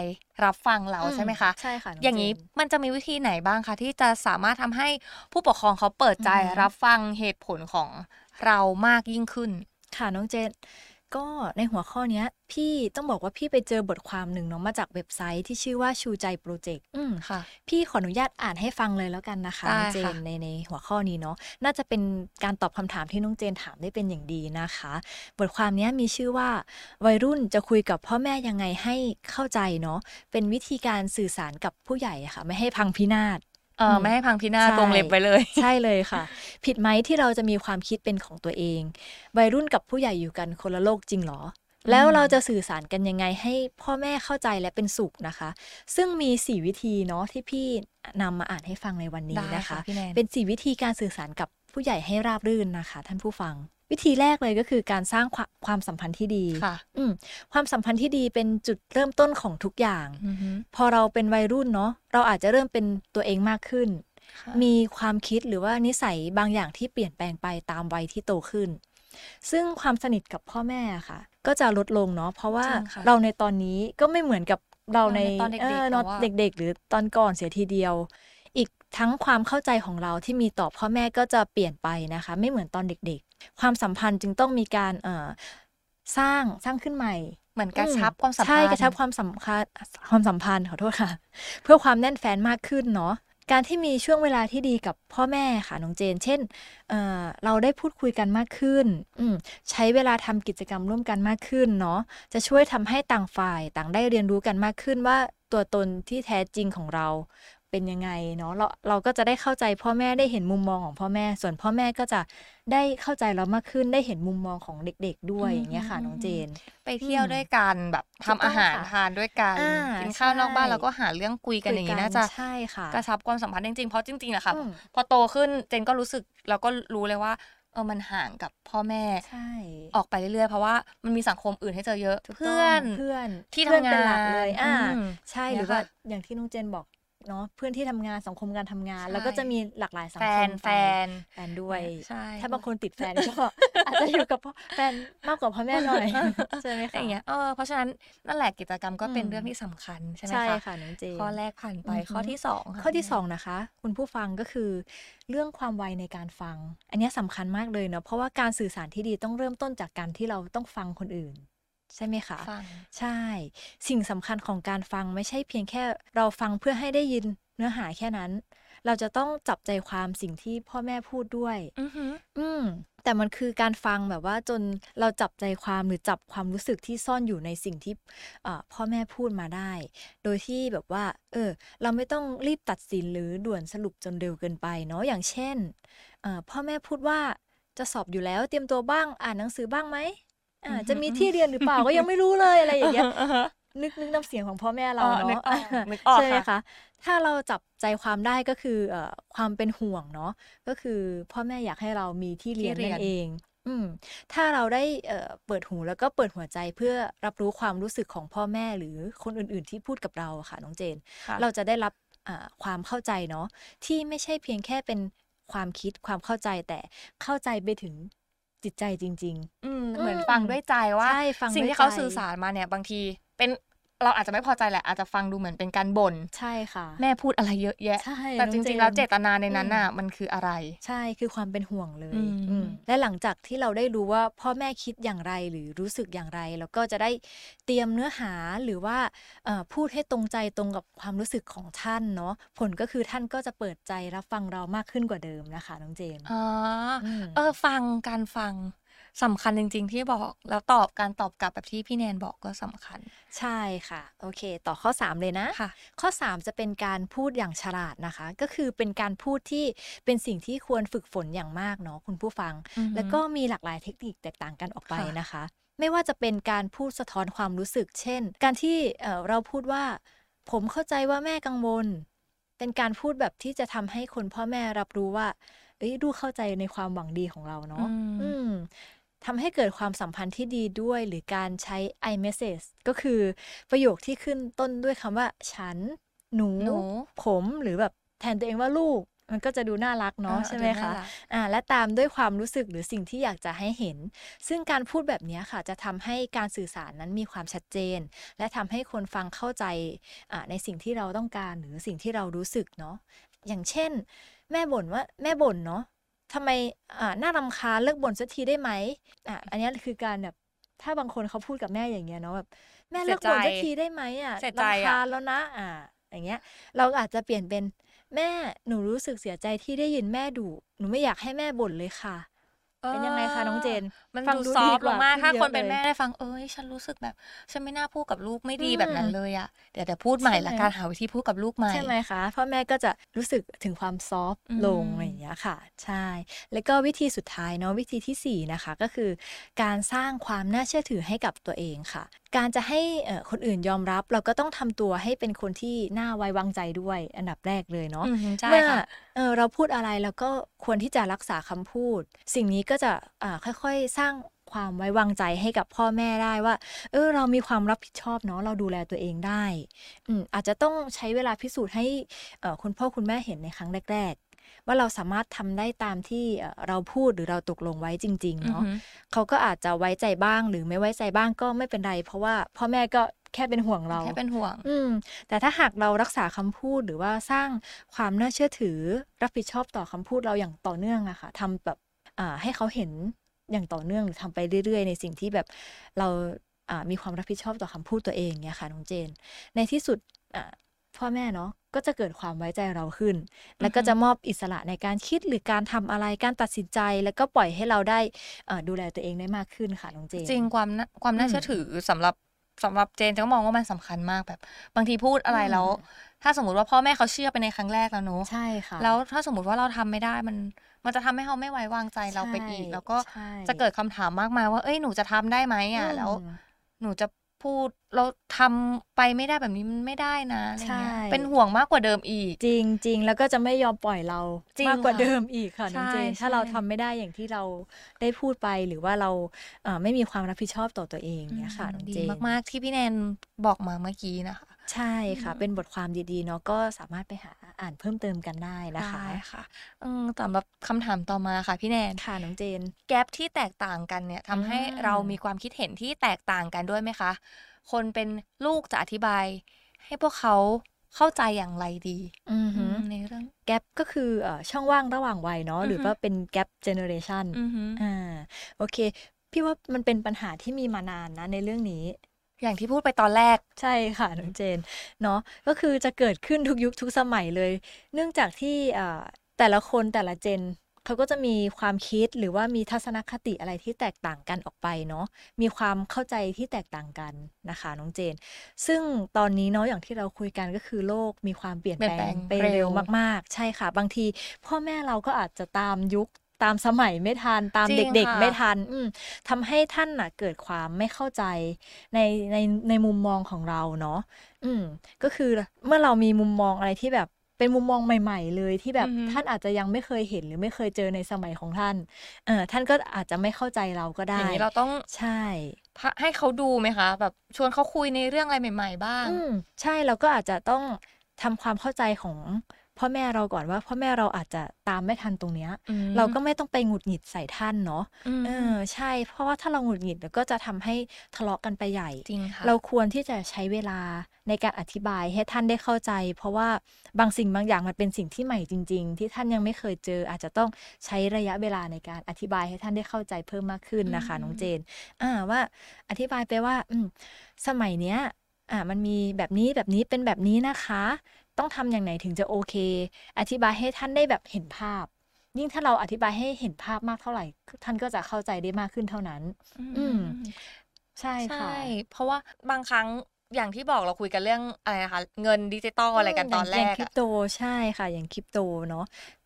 [0.45, 4.89] รับฟังเราอืมใช่ไหมคะใช่ค่ะน้องอย่างนี้เจนมันจะมีวิธีไหนบ้างคะที่จะสามารถทำให้
[5.33, 7.91] ผู้ปกครองเขาเปิดใจอือฮึรับฟังเหตุผลของ
[8.45, 9.51] เรามากยิ่งขึ้น
[9.97, 10.51] ค่ะน้องเจน
[11.17, 22.03] ก็ในหัวข้อเนี้ย พี่ต้องบอกว่าพี่ไปเจอบทความหนึ่งเนาะมาจากเว็บไซต์ที่ชื่อว่าชูใจโปรเจกต์อืมค่ะ พี่ขออนุญาตอ่านให้ฟังเลยแล้วกันนะคะได้น้องเจค่ะนในในหัวข้อนี้เนาะน่าจะเป็น
[22.45, 24.93] การตอบคำถามที่น้องเจนถามได้เป็นอย่างดีนะคะ
[25.39, 26.49] บทความเนี้ยมีชื่อว่า
[27.05, 28.97] วัยรุ่นจะคุยกับพ่อแม่ยังไงให้
[29.31, 29.99] เข้าใจเนาะ
[30.33, 33.39] เป็นวิธีการสื่อสารกับผู้ใหญ่อะค่ะ ไม่ให้พังพินาศ
[33.79, 36.23] เอออมไม่ให้พังพินาศใช่ตรงเล็บไปเลย ใช่เลยค่ะ
[36.65, 38.81] ผิดไหมที่เราจะมีความคิดเป็นของตัวเอง
[39.37, 41.41] วัยรุ่นกับผู้ใหญ่อยู่กันคนละโลกจริงเหรอ
[41.91, 45.51] แล้วเราจะสื่อสารกันยังไงให้พ่อแม่เข้าใจและเป็นสุขนะคะ
[45.97, 47.67] ซึ่งมี 4 วิธีเนาะที่พี่
[48.23, 53.55] นำมาอ่านให้ฟังในวันนี้ได้นะคะค่ะพี่แนนเป็น 4 วิธีการสื่อสารกับผู้ใหญ่ให้ราบรื่นนะคะ ท่านผู้ฟัง
[53.95, 57.13] วิธีแรกเลยก็คือการสร้างความความสัมพันธ์ที่ดีค่ะอืม
[57.53, 62.85] ความสัมพันธ์ที่ดีเป็นจุดเริ่มต้นของทุกอย่างอือฮึพอเราเป็นวัยรุ่นเนาะเราอาจจะเริ่มเป็น
[63.15, 63.89] ตัวเองมากขึ้น
[64.41, 68.69] ค่ะมีความคิดหรือว่านิสัยบางอย่างที่เปลี่ยนแปลงไปตามวัยที่โตขึ้น
[69.51, 74.61] ซึ่งความสนิทกับพ่อแม่อะค่ะ ก็จะลดลงเนาะเพราะว่าจริงค่ะเราในตอนนี้ก็ไม่เหมือนกับ
[74.95, 78.11] เราในเราในตอนเด็กๆเออแต่เนาะว่าเด็กๆหรือตอนก่อนเสียทีเดียวอีก
[78.97, 85.27] ทั้งความเข้าใจของเราที่มีต่อพ่อแม่ก็จะเปลี่ยนไปนะคะ ไม่เหมือนตอนเด็กๆ ความสัมพันธ์จึงต้องมีการเอ่อ
[86.17, 87.15] สร้างสร้างขึ้นใหม่
[87.53, 89.69] เหมือนกระชับอืความสัมพันธ์ใช่กระชับความสัมพันธ์
[90.09, 91.11] ความสัมพันธ์ขอโทษค่ะ
[91.63, 93.15] เพื่อความแน่นแฟนมากขึ้นเนาะ
[93.53, 96.41] การที่มีช่วงเวลาที่ดีกับพ่อแม่ค่ะน้องเจน เช่น
[96.91, 98.87] เอ่อเราได้พูดคุยกันมากขึ้น
[99.21, 99.35] อืม
[99.71, 101.99] ใช้เวลาทำกิจกรรมร่วมกันมากขึ้นเนาะ
[102.33, 105.19] จะช่วยทำให้ต่างฝ่ายต่างได้เรียนรู้กันมากขึ้นว่า
[105.53, 107.09] ตัวตนที่แท้จริงของเรา
[107.75, 112.21] เป็นยังไงเนาะเราเราก็จะได้เข้าใจพ่อแม่ได้เห็นมุมมองของพ่อแม่ ส่วนพ่อแม่ก็จะ
[112.73, 116.49] ได้เข้าใจเรามากขึ้นได้เห็นมุมมองของเด็ก ๆ ด้วยอย่างเงี้ยค่ะน้องเจน
[116.85, 127.33] ไปเที่ยวอืมด้วยกันแบบทำถูกต้องอาหารค่ะทานด้วยกันอ่ากินข้าวนอกบ้านใช่แล้วก็หาเรื่องคุยกันอย่างนี้น่าจะใช่ค่ะกระชับความสัมพันธ์จริงๆเพราะจริงๆอะค่ะอืมพอโตขึ้นเจนก็รู้สึกแล้วก็รู้เลยว่า
[127.73, 129.49] เออมันห่างกับพ่อแม่ใช่
[129.97, 136.85] ออกไปเรื่อยๆ เพราะว่ามันมีสังคมอื่นให้เจอเยอะถูกต้งเพื่อน เพื่อน ที่เพื่อนทำงานเป็นหลักเลย อ่าอืมใช่เนี่ยหรือว่าค่ะอย่างที่น้องเจนบอก
[137.29, 140.69] เนาะเพื่อนที่ทำงานสังคมการทำงานใช่แล้วก็จะมีหลากหลายสังแฟคมนไปแฟ
[141.07, 143.33] นแฟนด้วยใช่ถ้าบางคนติดแฟนก็
[143.87, 144.93] อาจจะอยู่กับพ่อแฟน
[145.29, 146.07] มากกว่าพ่อแม่หน่อย
[146.61, 147.89] ใช่ไหมอคะย่างเงี้ยเออเพราะฉะนั้น
[148.27, 154.71] นั่นแหละกิจกรรมก็เป็นอืมเรื่องที่สำคัญใช่ไหมใช่คะค่ะน้องเจนข้อแรกผ่านไปอือฮึข้อที่สองค่ะข้อที่สองนะคะ คุณผู้ฟังก็คือ
[155.31, 156.57] เรื่องความไวในการฟัง
[156.91, 161.35] อันเนี้ยสำคัญมากเลยเนาะเพราะว่าการสื่อสารที่ดีต้องเริ่มต้นจากการที่เราต้องฟังคนอื่น
[161.97, 162.65] ใช่ไหมคะฟัง
[162.99, 163.19] ใช่
[163.89, 165.83] สิ่งสำคัญของการฟังไม่ใช่เพียงแค่
[166.17, 167.25] เราฟังเพื่อให้ได้ยิน
[167.57, 168.31] เนื้อหาแค่นั้น
[168.87, 172.63] เราจะต้องจับใจความสิ่งที่พ่อแม่พูดด้วย อือหืออืม
[173.05, 174.63] แต่มันคือการฟังแบบว่าจน
[175.01, 177.95] เราจับใจความหรือจับความรู้สึกที่ซ่อนอยู่ในสิ่งที่
[178.47, 179.73] อ่าพ่อแม่พูดมาได้
[180.25, 181.51] โดยที่แบบว่า เออ
[181.83, 185.57] เราไม่ต้องรีบตัดสินหรือด่วนสรุปจนเร็วเกินไปเนาะอย่างเช่น
[186.23, 187.21] เอ่อพ่อแม่พูดว่า
[187.79, 189.99] จะสอบอยู่แล้วเตรียมตัวบ้างอ่านหนังสือบ้างไหม
[190.65, 193.45] อ่าอือฮึจะมีที่เรียนหรือเปล่าก็ยังไม่รู้เลยอะไรอย่างเงี้ยอือฮะ
[193.83, 196.59] นึกนึกน้ำเสียงของพ่อแม่เราอ๋อนึกเนาะออกนึกออกใช่ไหมค่ะคะ
[197.05, 200.31] ถ้าเราจับใจความได้ก็คือเอ่อความเป็นห่วงเนาะ
[200.69, 201.01] ก็คือ
[201.33, 203.27] พ่อแม่อยากให้เรามีที่เรียนที่เรียนนั่นเอง
[203.67, 203.85] อืม
[204.33, 206.95] ถ้าเราได้เอ่อเปิดหูแล้วก็เปิดหัวใจเพื่อ
[207.25, 211.93] รับรู้ความรู้สึกของพ่อแม่หรือคนอื่น ๆ ที่พูดกับเราอะค่ะน้องเจนค่ะเราจะได้รับ
[212.29, 213.47] อ่าความเข้าใจเนาะ
[213.85, 215.01] ที่ไม่ใช่เพียงแค่เป็น
[215.53, 216.79] ความคิดความเข้าใจแต่
[217.23, 217.95] เข้าใจไปถึง
[218.65, 223.01] จิตใจจริงอืมเหมือนอืมฟังด้วยใจว่า ใช่ฟังสิ่งด้วยที่เขาใจ สื่อสารมาเนี่ยบางที
[223.39, 223.51] เป็น
[224.03, 230.51] เราอาจจะไม่พอใจแหละอาจจะฟังดูเหมือนเป็นการบ่นใช่ค่ะ แม่พูดอะไรเยอะแยะ ใช่แต่น้จองริงๆ แล้วนเจตนาในนั้นน่ะมันคืออะไร
[230.87, 237.11] ใช่คือความเป็นห่วงเลยอืมอืมและหลังจากที่เราได้รู้ว่าพ่อแม่คิดอย่างไรหรือรู้สึกอย่างไร แล้วก็จะได้
[237.67, 238.33] เตรียมเนื้อหา
[238.65, 238.99] หรือว่า
[239.45, 246.35] เอ่อพูดให้ตรงใจตรงกับความรู้สึกของท่านเนาะผลก็คือท่านก็จะเปิดใจรับฟังเรามากขึ้นกว่าเดิมนะคะน้องเจนอ๋อ
[247.05, 248.55] อมเออฟังการฟัง
[249.23, 253.01] สำคัญจริง ๆ ที่บอกแล้วตอบการตอบกลับแบบที่พี่แนนบอกก็สำคัญ
[253.39, 255.69] ใช่ค่ะ โอเค ต่อข้อ 3 เลยนะค่ะ
[256.01, 259.65] ข้อ 3 จะเป็นการพูดอย่างฉลาดนะคะ ก็คือเป็นการพูดที่
[260.05, 265.43] เป็นสิ่งที่ควรฝึกฝนอย่างมากเนาะคุณผู้ฟังอือฮึแล้วก็มีหลากหลายเทคนิคแตกต่างกันออกไปค่ะนะคะ
[265.79, 269.85] ไม่ว่าจะเป็นการพูดสะท้อนความรู้สึก เช่น การที่เอ่อเราพูดว่า
[270.51, 271.87] ผมเข้าใจว่าแม่กังวล
[272.59, 275.29] เป็นการพูดแบบที่จะทำให้คนพ่อแม่รับรู้ว่า
[275.79, 277.87] เอ้ยดูเข้าใจในความหวังดีของเราเนาะอื
[278.19, 278.47] มอืม
[279.27, 281.79] ทำให้เกิดความสัมพันธ์ที่ดีด้วย หรือการใช้
[282.11, 283.21] i message ก็คือ
[283.71, 285.79] ประโยคที่ขึ้นต้นด้วยคำว่า ฉัน
[286.37, 286.77] หนู หนู
[287.25, 289.01] ผมหรือแบบแทนตัวเองว่าลูก
[289.33, 293.99] มันก็จะดูน่ารักเนาะอ่าใช่ไหมดูน่าคะรักอ่าและตามด้วยความรู้สึกหรือสิ่งที่อยากจะให้เห็น
[294.49, 297.99] ซึ่งการพูดแบบเนี้ยค่ะ จะทำให้การสื่อสารนั้นมีความชัดเจน
[298.39, 299.65] และทำให้คนฟังเข้าใจ
[300.33, 302.97] อ่าในสิ่งที่เราต้องการหรือสิ่งที่เรารู้สึกเนาะ
[303.49, 303.93] อย่างเช่น
[304.53, 305.83] แม่บ่นว่าแม่บ่นเนาะ
[306.33, 306.51] ทำไม
[306.99, 308.71] อ่าน่ารำคาญเลิกบ่นสักทีได้ไหม
[309.29, 310.35] อะอันเนี้ยคือการแบบ
[310.83, 312.49] ถ้าบางคนเขาพูดกับแม่อย่างเงี้ยเนาะแบบ
[312.93, 315.69] แม่เลิกบ่นสักทีได้ไหมอะเสียใจรำอะคาญแล้วนะอ่า
[316.13, 316.39] อย่างเงี้ย
[316.77, 317.63] เราอาจจะเปลี่ยนเป็น
[318.15, 318.29] แม่
[318.69, 322.17] หนูรู้สึกเสียใจที่ได้ยินแม่ดุหนูไม่อยากให้แม่บ่นเลยค่ะ
[322.89, 323.83] เป็นยังไงคะน้องเจน
[324.17, 327.15] มันฟังดูดูซอดีฟต์กลว่างมากขึ้นถ้าเยอะคนเป็นเลยแม่ได้ฟังเอ้ยฉันรู้สึกแบบ
[327.53, 336.07] ฉันไม่น่าพูดกับลูกไม่ดีอืมแบบนั้นเลยอะเดี๋ยวเดี๋ยวพูดใหม่ละใช่ไหมการหาวิธีพูดกับลูกใหม่ใช่ไหมคะพ่อแม่ก็จะรู้สึกถึงความซอฟต์อืมลงอะไรอย่างเงี้ยค่ะ ใช่
[336.53, 339.11] แล้วก็วิธีสุดท้ายเนาะวิธีที่สี่นะคะก็คือ
[339.63, 342.05] การสร้างความน่าเชื่อถือให้กับตัวเองค่ะ
[342.37, 348.79] การจะให้เอ่อคนอื่นยอมรับ เราก็ต้องทำตัวให้เป็นคนที่น่าไว้วางใจด้วย อันดับแรกเลยเนาะอืมใช่เมื่อค่ะ
[349.17, 350.31] เออเราพูดอะไรแล้วก็
[350.65, 352.03] ควรที่จะรักษาคำพูด
[352.35, 352.91] สิ่งนี้ก็จะ
[353.23, 354.04] อ่าค่อยๆสร้าง
[354.53, 356.55] ความไว้วางใจให้กับพ่อแม่ได้ว่า
[356.93, 359.45] เออ เรามีความรับผิดชอบเนาะเราดูแลตัวเองได้
[360.07, 361.87] อืมอาจจะต้องใช้เวลาพิสูจน์ให้
[362.41, 368.77] เอ่อคุณพ่อคุณแม่เห็นในครั้งแรกๆ ว่าเราสามารถทำได้ตามที่เอ่อเราพูดหรือเราตกลงไว้จริง ๆ เนาะอือหือ
[369.13, 373.03] เขาก็อาจจะไว้ใจบ้างหรือไม่ไว้ใจบ้างก็ไม่เป็นไร เพราะว่าพ่อแม่ก็
[373.35, 374.89] แค่เป็นห่วงเราแค่เป็นห่วง อืม
[375.29, 377.49] แต่ถ้าหากเรารักษาคำพูดหรือว่าสร้าง
[377.95, 378.79] ความน่าเชื่อถือ
[379.23, 381.79] รับผิดชอบต่อคำพูดเราอย่างต่อเนื่องอะค่ะทำแบบ
[382.19, 382.91] อ่าให้เขาเห็น
[383.53, 385.47] อย่างต่อเนื่องหรือทำไปเรื่อย ๆ ในสิ่งที่แบบ
[385.99, 386.09] เรา
[386.71, 389.09] อ่ามีความรับผิดชอบต่อคำพูดตัวเองเนี่ยค่ะน้องเจน
[389.57, 389.99] ในที่สุด
[390.37, 390.53] อ่า
[390.97, 393.17] พ่อแม่เนาะก็จะเกิดความไว้ใจเราขึ้น
[393.61, 398.01] แล้วก็จะมอบอิสระในการคิดหรือการทำอะไรการตัดสินใจ แล้วก็ปล่อยให้เราได้
[398.47, 402.15] เอ่อดูแลตัวเองได้มากขึ้นค่ะน้องเจนจริงความน่าความน่าอืมเชื่อถือสำหรับ
[402.63, 404.39] สำหรับเจนจะก็มองว่ามันสำคัญมากแบบ
[404.75, 405.67] บางทีพูดอะไรอืมแล้ว
[406.23, 410.37] ถ้าสมมติว่าพ่อแม่เขาเชื่อไปในครั้งแรกแล้วเนอะใช่ค่ะแล้วถ้าสมมติว่าเราทำไม่ได้มัน
[410.85, 416.29] มันจะทำให้เขาไม่ไว้วางใจเราไปอีกใช่แล้วก็ใช่จะเกิดคำถามมากมายว่าเอ้ยหนูจะทำได้ไหมอะแล้วอืม
[416.83, 417.07] หนูจะ
[417.45, 418.05] พูดเรา
[418.39, 424.21] ทำไปไม่ได้แบบนี้มันไม่ได้นะอะไรเงี้ยใช่เป็นห่วงมากกว่าเดิมอีก จริงจริงแล้วก็จะไม่ยอมปล่อยเรา
[424.59, 427.43] จริงมากกว่าค่ะเดิมอีกค่ะน้องเจนใช่ถ้าเราใช่ทำไม่ได้อย่างที่เรา
[428.01, 429.11] ได้พูดไปหรือว่าเรา
[429.65, 432.95] เอ่อไม่มีความรับผิดชอบต่อตัวเองเนี่ยค่ะน้องดีเจนมากๆที่พี่แนน
[433.47, 439.43] บอกมาเมื่อกี้นะคะ ใช่ค่ะอืมเป็นบทความดีๆเนาะก็สามารถไปหา อ่านเพิ่มเติมกันได้นะคะได้ค่ะ
[439.85, 447.13] อืมสำหรับคำถามต่อมาค่ะพี่แนนค่ะน้อง gen gap ที่แตกต่างกันเนี่ยทำให้อืมเรามีความคิดเห็นที่แตกต่างกันด้วยไหมคะ
[447.73, 448.09] คนเป็น
[448.45, 449.25] ลูกจะอธิบาย
[449.85, 450.37] ให้พวกเขา
[450.97, 451.99] เข้าใจอย่างไรดี
[452.33, 458.13] อือหือในเรื่อง gap ก็คือเอ่อช่องว่างระหว่างวัยเนาะหรืออฮึว่าเป็น gap generation อือหืออ่า
[458.59, 458.79] โอเค
[459.33, 461.85] พี่ว่ามันเป็นปัญหาที่มีมานานนะในเรื่องนี้
[462.43, 464.59] อย่างที่พูดไปตอนแรกใช่ค่ะน้องเจน
[465.03, 467.53] เนาะก็คือจะเกิดขึ้นทุกยุคทุกสมัยเลย
[467.95, 469.03] เนื่องจากที่อ่า
[469.39, 470.43] แต่ละคนแต่ละเจน
[470.85, 475.05] เขาก็จะมีความคิดหรือว่ามีทัศนคติอะไรที่แตกต่างกันออกไปเนาะ
[475.41, 477.15] มีความเข้าใจที่แตกต่างกัน
[477.51, 478.15] นะคะน้องเจน
[478.67, 478.81] ซึ่ง
[479.17, 482.69] ตอนนี้เนาะอย่างที่เราคุยกันก็คือโลกมีความเปลี่ยนแปลเปลี่งยนไปแปลงเร็เร็วว
[482.99, 484.07] มากๆ ใช่ค่ะ บางที
[484.47, 486.09] พ่อแม่เราก็อาจจะตามยุค
[486.43, 488.87] ตามสมัยไม่ทันตามจริงเด็กค่ะๆไม่ทันอืม
[489.29, 491.23] ทำให้ท่านน่ะ เกิดความไม่เข้าใจ
[491.95, 491.99] ใน
[492.33, 492.37] ใน
[492.69, 493.99] ในมุมมองของเราเนาะ
[494.45, 494.63] อืม
[495.03, 495.31] ก็คือ
[495.67, 501.77] เมื่อเรามีมุมมองอะไรที่แบบเป็นมุมมองใหม่ ๆ เลยที่แบบอือฮึท่านอาจจะยังไม่เคยเห็นหรือไม่เคยเจอในสมัยของท่าน
[502.27, 505.09] เออท่านก็อาจจะไม่เข้าใจเราก็อได้ย่างนี้เราต้องใช่
[505.79, 509.29] พะให้เขาดูไหมคะ แบบชวนเขาคุยในเรื่องอะไรใหม่ ๆ บ้างอืม
[509.61, 510.63] ใช่เราก็อาจจะต้อง
[511.23, 512.19] ทำความเข้าใจของ
[512.79, 520.75] พ่อแม่เราก่อนว่าพ่อแม่เราอาจจะตามไม่ทันตรงเนี้ยอืมเราก็ไม่ต้องไปหงุดหงิดใส่ท่านเนาะอืมเออใช่ เพราะว่าถ้าเราหงุดหงิดเดี๋ยวก็จะทำให้
[521.17, 523.81] ทะเลาะกันไปใหญ่จริงค่ะเราควรที่จะใช้เวลา
[524.29, 526.49] ในการอธิบายให้ท่านได้เข้าใจ เพราะว่า
[526.99, 530.49] บางสิ่งบางอย่างมันเป็นสิ่งที่ใหม่จริง ๆ ที่ท่านยังไม่เคยเจอ อาจจะต้อง
[530.85, 534.59] ใช้ระยะเวลาในการอธิบายให้ท่านได้เข้าใจเพิ่มมากขึ้นนะคะอืมน้องเจน
[535.03, 535.41] อ่าว่า
[535.91, 536.87] อธิบายไปว่าอืม
[537.47, 537.99] สมัยเนี้ย
[538.53, 540.85] อ่ามันมีแบบนี้แบบนี้เป็นแบบนี้นะคะ
[541.39, 542.55] ต้องทำอย่างไหนถึงจะโอเค
[543.19, 544.85] อธิบายให้ท่านได้แบบเห็นภาพ
[545.39, 547.25] ยิ่งถ้าเราอธิบายให้เห็นภาพมากเท่าไหร่
[547.65, 549.23] ท่านก็จะเข้าใจได้มากขึ้นเท่านั้น
[549.79, 549.99] อืม
[551.01, 551.51] ใช่ใช่ค่ะ
[551.91, 552.19] เพราะว่า
[552.51, 552.87] บางครั้ง
[553.35, 557.01] อย่างที่บอกเราคุยกันเรื่องอะไรนะคะเงินดิจิตอลอะไรกันตอนแรย่างกคริอะปโต
[557.37, 558.85] ใช่ค่ะ อย่างคริปโตเนาะ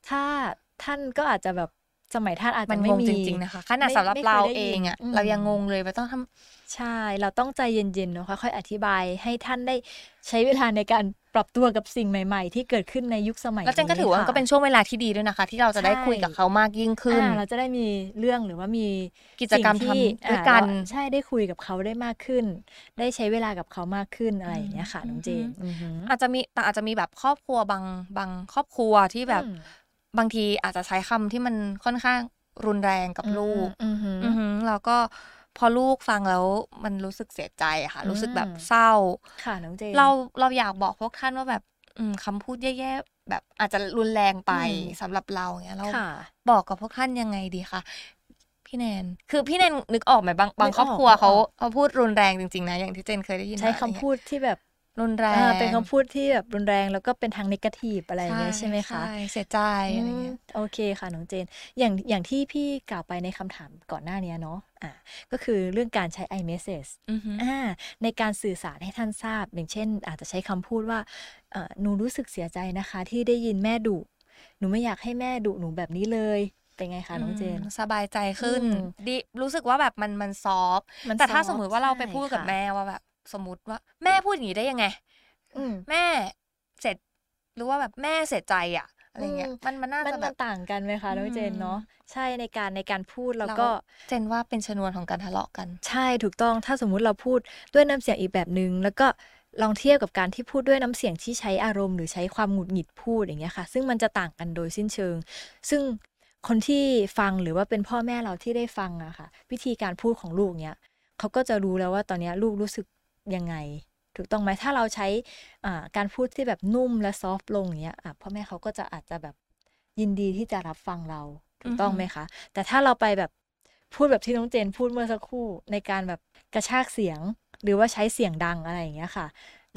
[0.08, 0.22] ถ้า
[0.80, 1.70] ท่านก็อาจจะแบบ
[2.14, 6.22] สมัยท่านอาจมัจะนไม่งงมีจริงๆนะคะ ขนาดไม่สำหรับไม่เคยเราได้เอยิงนอะอืมเรายังงงเลยว่าต้องทำ
[6.74, 6.84] ใช่
[7.20, 9.74] เราต้องใจเย็นๆเนาะค่อยๆอธิบายให้ท่านได้
[10.28, 17.86] ใช้เวลาในการปรับตัวกับสิ่งใหม่ๆ ที่เกิดขึ้นในยุคสมัยแล้วเจนก็ถือว่าค่ะก็เป็นช่วงเวลาที่ดีด้วยนะคะ ที่เราจะได้ใช่คุยกับเขามากยิ่งขึ้นอ่าเราจะได้มี
[18.18, 18.86] เรื่องหรือว่ามี
[19.40, 22.44] กิจกรรมสิ่งที่ทำด้วยกันอ่าเราใช่ได้คุยกับเขาได้มากขึ้น
[22.98, 27.84] ได้ใช้เวลากับเขามากขึ้นอะไรอย่างเงี้ยค่ะน้องเจนอือหืออาจจะมีแต่อาจจะมีแบบครอบครัวบาง
[28.16, 29.52] บางครอบครัวที่แบบอืม
[30.18, 32.20] บางทีอาจจะใช้คำที่มันค่อนข้าง
[32.66, 34.96] รุนแรงกับลูกอือหืออือหือแล้วก็
[35.56, 36.44] พอลูกฟังแล้ว
[36.84, 38.90] มันรู้สึกเสียใจอะค่ะอืมรู้สึกแบบเศร้า
[39.44, 40.06] ค่ะน้องเจนเรา
[40.40, 41.62] เราอยากบอกพวกท่านว่าแบบ
[41.98, 46.08] อืมคำพูดแย่ๆแบบอาจจะรุนแรงไปอืมสำหรับเราเงี้ยเราค่ะ
[46.50, 47.80] บอกกับพวกท่านยังไงดีคะ
[48.66, 54.58] พี่แนน คือพี่แนนนึกออกไหมบางบางนึกออกครอบครัวนึกออกเขาเขาพูดรุนแรงจริงๆนะอย่างที่เจนเคยได้ยิน ใช้มาคำพูดที่แบบ
[55.00, 59.58] รุนแรงอ่าเป็นคำพูดที่แบบรุนแรงแล้วก็เป็นทางนกาทีฟอะไรอย่างเงี้ยใช่ไหมคะใช่เสียใจ
[59.96, 61.46] อะไรเงี้ยอืมโอเคค่ะน้องเจน
[61.78, 64.92] อย่างอย่างที่พี่กล่าวไปในคำถามก่อนหน้านี้เนาะอะ
[65.30, 67.56] ก็คือเรื่องการใช้ iMessage อือหืออ่า
[68.02, 71.00] ในการสื่อสารให้ท่านทราบ อย่างเช่น อาจจะใช้คำพูดว่า
[71.52, 73.98] เอ่อหนูรู้สึกเสียใจนะคะ ที่ได้ยินแม่ดุ
[74.58, 76.40] หนูไม่อยากให้แม่ดุหนูแบบนี้เลย
[76.76, 84.84] เป็นไงคะน้องเจนมสบายใจขึ้นอืมดีรู้สึกว่าแบบมันมันซอฟต์มันแต่ถ้าซอฟต์สมมุติว่าเราไปพูดกับใช่ค่ะแม่ว่าแบบ สมมติว่าแม่พูดอย่างนี้ได้ยังไง
[85.56, 86.04] อืมแม่
[86.80, 86.96] เสร็จ
[87.54, 91.78] หรือว่าแบบแม่เสียใจอะอะไรเงี้ยอืมมันมันน่ามันจะแบมันบต่างกันไหมคะน้องเจนอืมเนาะ
[92.12, 93.68] ใช่ในการในการพูดแล้วเราก็
[94.08, 97.38] เจนว่าเป็นชนวนของการทะเลาะกัน ใช่ถูกต้องถ้าสมมุติเราพูด
[97.74, 99.06] ด้วยน้ำเสียงอีกแบบหนึง่งแล้วก็
[99.62, 105.16] ลองเทียบกับการที่พูดด้วยน้ำเสียงที่ใช้อารมณ์หรือใช้ความหงุดหงิดพูดอย่างเงี้ยค่ะ ซึ่งมันจะต่างกันโดยสิ้นเชิง
[105.70, 105.82] ซึ่ง
[106.48, 106.84] คนที่
[107.18, 110.76] ฟังหรือว่าเป็นพ่อแม่เราที่ได้ฟังอะค่ะ วิธีการพูดของลูกเนี้ย
[111.18, 112.86] เขาก็จะรู้แล้วว่าตอนเนี้ยลูกรู้สึก
[113.36, 113.56] ยังไง
[114.16, 115.06] ถูกต้องไหมถ้าเราใช้
[115.64, 119.34] อ่าการพูดที่แบบนุ่มและซอฟต์ลงอย่างเงี้ยอะพ่อแม่เขาก็จะอาจจะแบบ
[120.00, 121.22] ยินดีที่จะรับฟังเรา
[121.62, 123.30] ถูกต้องไหมคะ แต่ถ้าเราไปแบบ
[123.94, 126.20] พูดแบบที่น้องเจนพูดเมื่อสักครู่ในการแบบ
[126.54, 127.20] กระชากเสียง
[127.62, 129.26] หรือว่าใช้เสียงดังอะไรอย่างเงี้ยค่ะ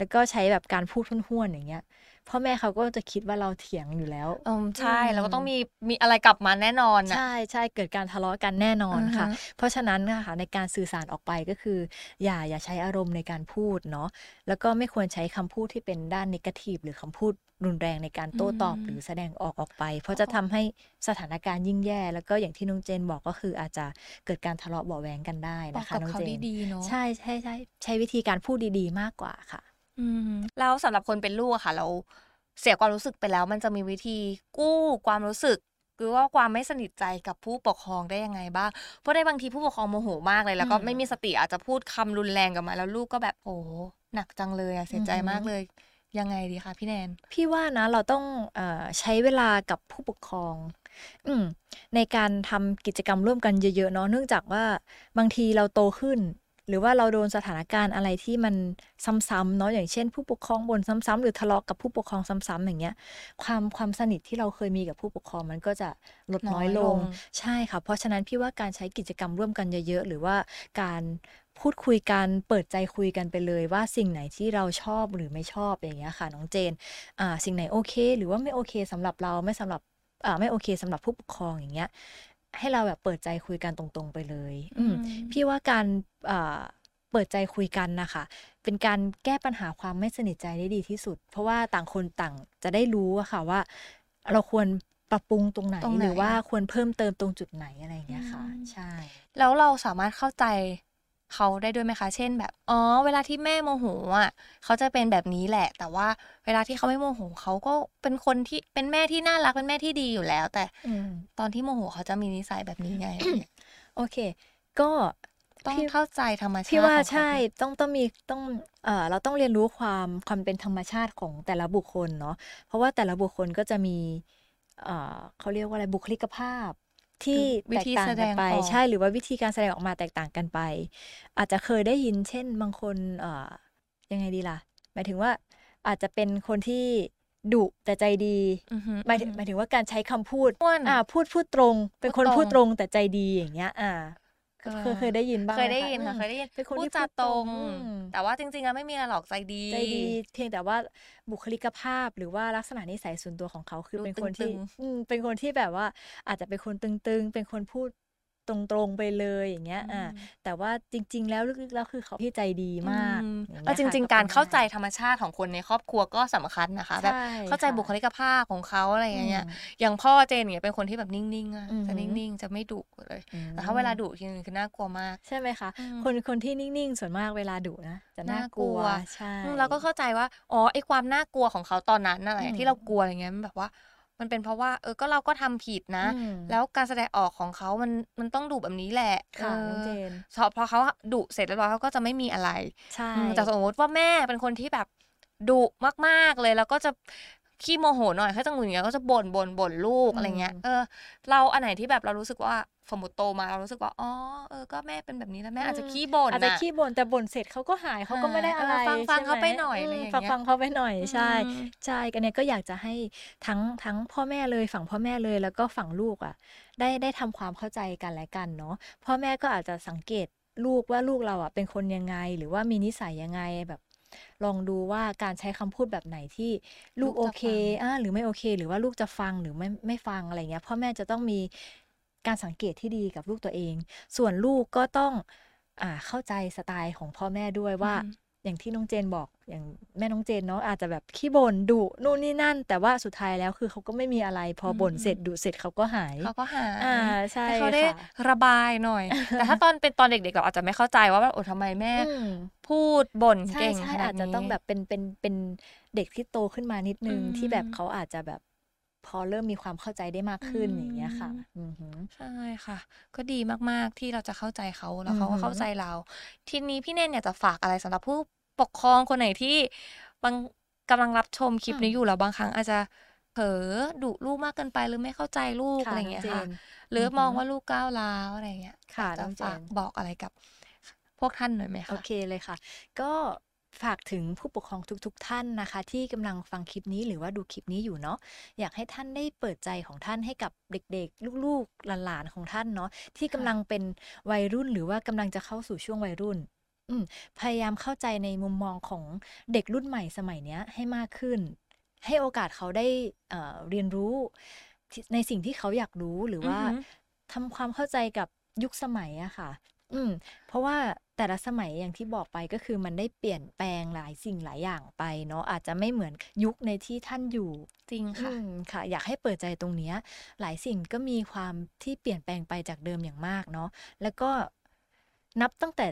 [0.01, 1.83] แล้วก็ใช้แบบการพูดห้วนๆอย่างเงี้ย
[2.27, 5.53] พ่อแม่เขาก็จะคิดว่าเราเถียงอยู่แล้วอืมใช่อืมแล้วก็ต้องมี
[5.89, 11.79] มีอะไรกลับมาแน่นอนอะใช่ใช่เกิดการทะเลาะกันแน่นอนค่ะอือฮะเพราะฉะนั้นนะคะในการสื่อสารออกไปก็คือ
[12.23, 14.07] อย่าอย่าใช้อารมณ์ในการพูดเนาะ
[14.47, 17.33] แล้วก็ไม่ควรใช้คำพูดที่เป็นด้านนกาทีฟหรือคำพูด
[17.65, 20.61] รุนแรงในการโต้ตอบหรือแสดงออกออกไป เพราะจะทำให้
[21.07, 23.85] สถานการณ์ยิ่งแย่ แล้วก็อย่างที่น้องเจนบอกก็คืออาจจะ
[24.25, 29.61] เกิดการทะเลาะเบาะแวงกันได้บอกนะคะกับน้องเขาเจนดีๆเนาะใช่ใช่ใช่ใช้วิธีการพูดดีๆ มากกว่าค่ะ
[29.97, 31.85] อืมแล้วสำหรับคนเป็นลูกอะค่ะ เรา
[32.59, 34.17] เสียความรู้สึกไปแล้ว มันจะมีวิธี
[34.57, 35.57] กู้ความรู้สึก
[35.97, 43.55] หรือว่าความไม่สนิทใจกับผู้ปกครองได้ยังไงบ้าง เพราะในบางทีผู้ปกครองโมโหมากเลยแล้วก็อืมไม่มีสติอาจจะพูดคำรุนแรงกับมาแล้วลูกก็แบบโอ้
[44.15, 45.61] หนักจังเลยอะเสียใจอือหือมากเลย
[46.17, 48.23] ยังไงดีคะพี่แนน พี่ว่านะเราต้อง
[48.55, 50.55] เออใช้เวลากับผู้ปกครอง
[51.27, 51.43] อืม
[51.95, 54.63] ในการทำกิจกรรมร่วมกันเยอะๆเนาะเนื่องจากว่า
[55.17, 56.19] บางทีเราโตขึ้น
[56.71, 58.55] หรือว่าเราโดนสถานการณ์อะไรที่มัน
[59.29, 62.95] ซ้ำๆเนาะอย่างเช่น ผู้ปกครองบ่นซ้ำๆหรือทะเลาะกับผู้ปกครองซ้ำๆอย่างเงี้ย
[63.43, 65.89] ความความสนิทที่เราเคยมีกับผู้ปกครองมันก็จะ
[66.33, 66.97] ลดน้อยลน้อยลงง
[67.39, 70.35] ใช่ค่ะ เพราะฉะนั้นพี่ว่าการใช้กิจกรรมร่วมกันเยอะๆ หรือว่า
[70.81, 71.01] การ
[71.59, 76.71] พูดคุยกันเปิดใจคุยกันไปเลยว่าสิ่งไหนที่เราชอบหรือไม่ชอบอย่างเงี้ยค่ะน้องเจน
[77.19, 79.81] อ่าสิ่งไหนโอเค หรือว่าไม่โอเคสำหรับเราไม่สำหรับ
[80.25, 81.89] อ่าไม่โอเคสำหรับผู้ปกครองอย่างเงี้ย
[82.59, 84.93] ให้เราแบบเปิดใจคุยกันตรงๆไปเลย อืม
[85.31, 85.85] พี่ว่าการ
[86.31, 86.61] อ่า
[87.11, 88.23] เปิดใจคุยกันนะคะ
[88.63, 92.33] เป็นการแก้ปัญหาความไม่สนิทใจได้ดีที่สุด เพราะว่าต่างคนต่าง
[92.63, 93.59] จะได้รู้อะค่ะว่า
[94.33, 94.67] เราควร
[95.11, 98.91] ปรับปรุงตรงไหนตรงไหนหรือว่าควรเพิ่มเติมตรงจุดไหนอะไรอย่างเงี้ยค่ะอืมใช่
[99.37, 100.45] แล้วเราสามารถเข้าใจ
[101.33, 103.85] เขาได้ด้วยไหมคะ เช่นแบบ อ๋อ เวลาที่แม่โมโห
[104.19, 104.29] อะ
[104.63, 106.07] เขาจะเป็นแบบนี้แหละ แต่ว่า
[106.45, 111.07] เวลาที่เขาไม่โมโหเขาก็เป็นคนที่เป็นแม่ที่น่ารักเป็นแม่ที่ดีอยู่แล้ว แต่อืม
[111.39, 113.51] ตอนที่โมโหเขาจะมีนิสัยแบบนี้ไงอะไรเงี้ย
[113.95, 114.17] โอเค
[114.79, 114.89] ก็
[115.65, 118.41] ต้องพี่เข้าใจธรรมชาติพี่ว่าของเขใช่ต้องต้องมีต้อง
[118.85, 122.35] เอ่อเราต้องเรียนรู้ความความเป็นธรรมชาติของแต่ละบุคคลเนาะ
[122.67, 123.97] เพราะว่าแต่ละบุคคลก็จะมี
[124.83, 126.71] เอ่อเขาเรียกว่าอะไรบุคลิกภาพ
[127.25, 130.59] ที่วิแตกธีต่างแสดกันงไปออกใช่หรือว่าวิธีการแสดงออกมาแตกต่างกันไป
[131.37, 133.49] อาจจะเคยได้ยินเช่นบางคนเอ่อ
[134.11, 134.57] ยังไงดีล่ะ
[134.93, 135.31] หมายถึงว่า
[135.87, 136.85] อาจจะเป็นคนที่
[137.53, 138.37] ดุแต่ใจดี
[138.71, 143.91] อือฮึหมายถึงอือฮึหมายถึงว่าการใช้คำพูดอ้วนอ่าพูดพูดตรง เป็นคนพูพูดดตตรรงงแต่ใจดีอย่างเงี้ย อ่า
[144.63, 147.73] เออเคยเคยได้ยินบ้างเคยได้หมยินค่ะอืมเคยได้ยินเป็นคนพูดที่จาพูดตรงอืม
[148.11, 149.97] แต่ว่าจริงๆแล้วไม่มีอะไรหรอกใจดีใจดี
[150.33, 150.77] เพียงแต่ว่า
[151.31, 155.85] บุคลิกภาพหรือว่าลักษณะนิสัยส่วนตัวของเขาคือดูเป็นคนที่ตึงๆอืมเป็นคนที่แบบว่า
[156.27, 157.89] อาจจะเป็นคนตึงๆ เป็นคนพูด
[158.51, 160.03] ตรงๆไปเลยอย่างเงี้ยอ่า
[160.43, 183.67] แต่ว่าจริง ๆ แล้วลึกๆแล้วคือเขาที่ใจดีมากอืมอย่างแล้เงี้วยจค่ะริงก็ๆการป็นเข้าใจได้ธรรมชาติของคนในครอบครัวก็สำคัญนะคะแบบใช่เข้าใจค่ะบุคลิกภาพของเขาอะไรอย่างเงี้ยอืมอย่างพ่อเจนเนี่ยเป็นคนที่แบบนิ่งๆอะอือหืจะอนิ่งๆ จะไม่ดุเลยอืมแต่ถ้าเวลาดุทีนึงคือน่ากลัวมากใช่ไหมคะอืมคนคนที่นิ่งๆ ส่วนมากเวลาดุนะจะน่ากลัวน่ากลัวใช่อืมเราก็เข้าใจว่าอ๋อไอความน่ากลัวของเขาตอนนั้นนั่นแหอืละมที่เรากลัวอะไรเงี้ยมันแบบว่า
[184.21, 190.79] มันเป็นเพราะว่าเออก็เราก็ทำผิดนะอืมแล้วการแสดงออกของเขามันมันต้องดุแบบนี้แหละค่ะออน้องเจนพอพอเขา
[191.13, 192.49] ดุเสร็จแล้วเขาก็จะไม่มีอะไร
[192.95, 194.87] ใช่อืมแต่สมมติว่าแม่เป็นคนที่แบบ
[195.49, 195.53] ดุ
[196.07, 196.89] มากๆเลยแล้วก็จะ
[197.63, 200.81] ขี้โมโหหน่อยเขาจะหงุดหงิดก็จะบ่นบ่นบ่นลูกอะไรเงี้ยเออ
[201.29, 202.55] เราอันไหนที่แบบเรารู้สึกว่า
[202.91, 204.09] สมมติโตมาเรารู้สึกว่าอ๋อ
[204.49, 212.93] เออก็แม่เป็นแบบนี้แล้วแม่อาจจะขี้บ่นอาจจะน่ะขี้บ่นแต่บ่นเสร็จเขาก็หายเขาก็ไม่ได้อะไรเออฟังฟังใช่หมเขาไปหน่อยอะไรอย่างเงี้ยฟังฟังเขาไปหน่อยใช่อืมใช่กันเนี้ยก็อยากจะให้
[213.45, 216.35] ทั้งทั้งพ่อแม่เลยฝั่งพ่อแม่เลยแล้วก็ฝั่งลูกอะ
[216.79, 220.27] ได้ได้ทำความเข้าใจกันและกันเนาะพ่อแม่ก็อาจจะสังเกต
[220.65, 223.81] ลูกว่าลูกเราอะเป็นคนยังไง หรือว่ามีนิสัยยังไงแบบ
[224.43, 226.45] ลองดูว่าการใช้คำพูดแบบไหนที่
[226.99, 231.35] ลูกลูกจะโอเคฟังอ่าหรือไม่โอเค หรือว่าลูกจะฟังหรือไม่ไม่ฟังอะไรเงี้ยพ่อแม่จะต้องมี
[232.25, 233.75] การสังเกตที่ดีกับลูกตัวเอง
[234.17, 235.13] ส่วนลูกก็ต้อง
[235.81, 237.93] อ่าเข้าใจสไตล์ของพ่อแม่ด้วยว่า
[238.45, 239.63] อือฮึอย่างที่น้องเจนบอกอย่าง
[239.97, 246.95] แม่น้องเจนเนาะอาจจะแบบขี้บ่นดุนู่นนี่นั่น แต่ว่าสุดท้ายแล้วคือเขาก็ไม่มีอะไร พอบ่นอืมเสร็จดุเสร็จเขาก็หายเขาก็หายอ่า
[247.33, 249.03] ใช่ให้เขาได้ค่ะระบายหน่อย
[249.37, 252.25] แต่ถ้าตอนเป็นตอนเด็กๆเราอาจจะไม่เข้าใจว่าแบบโอ้ทำไมแม่อืม
[252.67, 255.35] พูดบ่นใช่เก่งใช่ขนาอาดจจะนี้ต้องแบบเป็นเป็นเป็น
[255.95, 258.41] เด็กที่โตขึ้นมานิดนึงอืมที่แบบเขาอาจจะแบบ
[259.05, 262.25] พอเริ่มมีความเข้าใจได้มากขึ้นอืมอย่างเงี้ยค่ะอือหือใช่
[262.65, 262.77] ค่ะ
[263.15, 263.39] ก็ดี
[263.71, 265.91] มากๆที่เราจะเข้าใจเขาแล้วเขาอืก็อหือเข้าใจเรา
[266.47, 268.17] ทีนี้พี่เนนอยากจะฝากอะไรสำหรับผู้
[268.59, 269.55] ปกครองคนไหนที่
[270.23, 270.35] บาง
[270.89, 272.79] กำลังรับชมคลิปนี้อยู่แล้วบางครั้งอาจจะ
[273.31, 273.45] เผลอ
[274.01, 276.47] ดุลูกมากเกินไปหรือไม่เข้าใจลูกค่ะอะไรน้องเงี้ยเจค่ะน
[276.91, 280.31] หรือออหือมองว่าลูกก้าวร้าวอะไรเงี้ยค่ะอยากจะน้องเจนฝากบอกอะไรกับ
[281.19, 282.55] พวกท่านหน่อยไหมโอคะเคเลยค่ะ
[282.99, 283.11] ก็
[283.81, 288.17] ฝากถึงผู้ปกครองทุกๆท่านนะคะ ที่กำลังฟังคลิปนี้หรือว่าดูคลิปนี้อยู่เนาะ
[288.59, 293.83] อยากให้ท่านได้เปิดใจของท่านให้กับเด็กๆ ลูกๆหลานๆของท่านเนาะที่กำลังเป็น
[294.31, 296.37] วัยรุ่นหรือว่ากำลังจะเข้าสู่ช่วงวัยรุ่น
[296.89, 297.03] อืม
[297.39, 299.03] พยายามเข้าใจในมุมมองของ
[299.53, 301.39] เด็กรุ่นใหม่สมัยเนี้ยให้มากขึ้น
[302.05, 302.87] ให้โอกาสเขาได้
[303.29, 304.15] เอ่อเรียนรู้
[304.91, 306.77] ที่ในสิ่งที่เขาอยากรู้หรือว่าอือหือ
[307.33, 308.27] ทำความเข้าใจกับ
[308.63, 309.49] ยุคสมัยอะค่ะ
[309.93, 310.09] อืม
[310.45, 310.77] เพราะว่า
[311.21, 317.51] แต่ละสมัยอย่างที่บอกไปก็คือมันได้เปลี่ยนแปลงหลายสิ่งหลายอย่างไปเนาะอาจจะไม่เหมือนยุคในที่ท่านอยู่
[317.91, 319.95] จริงค่ะอืมค่ะ อยากให้เปิดใจตรงเนี้ย
[320.41, 321.53] หลายสิ่งก็มีความ
[321.83, 323.69] ที่เปลี่ยนแปลงไปจากเดิมอย่างมากเนาะ
[324.01, 324.29] แล้วก็
[325.41, 325.87] นับตั้งแต่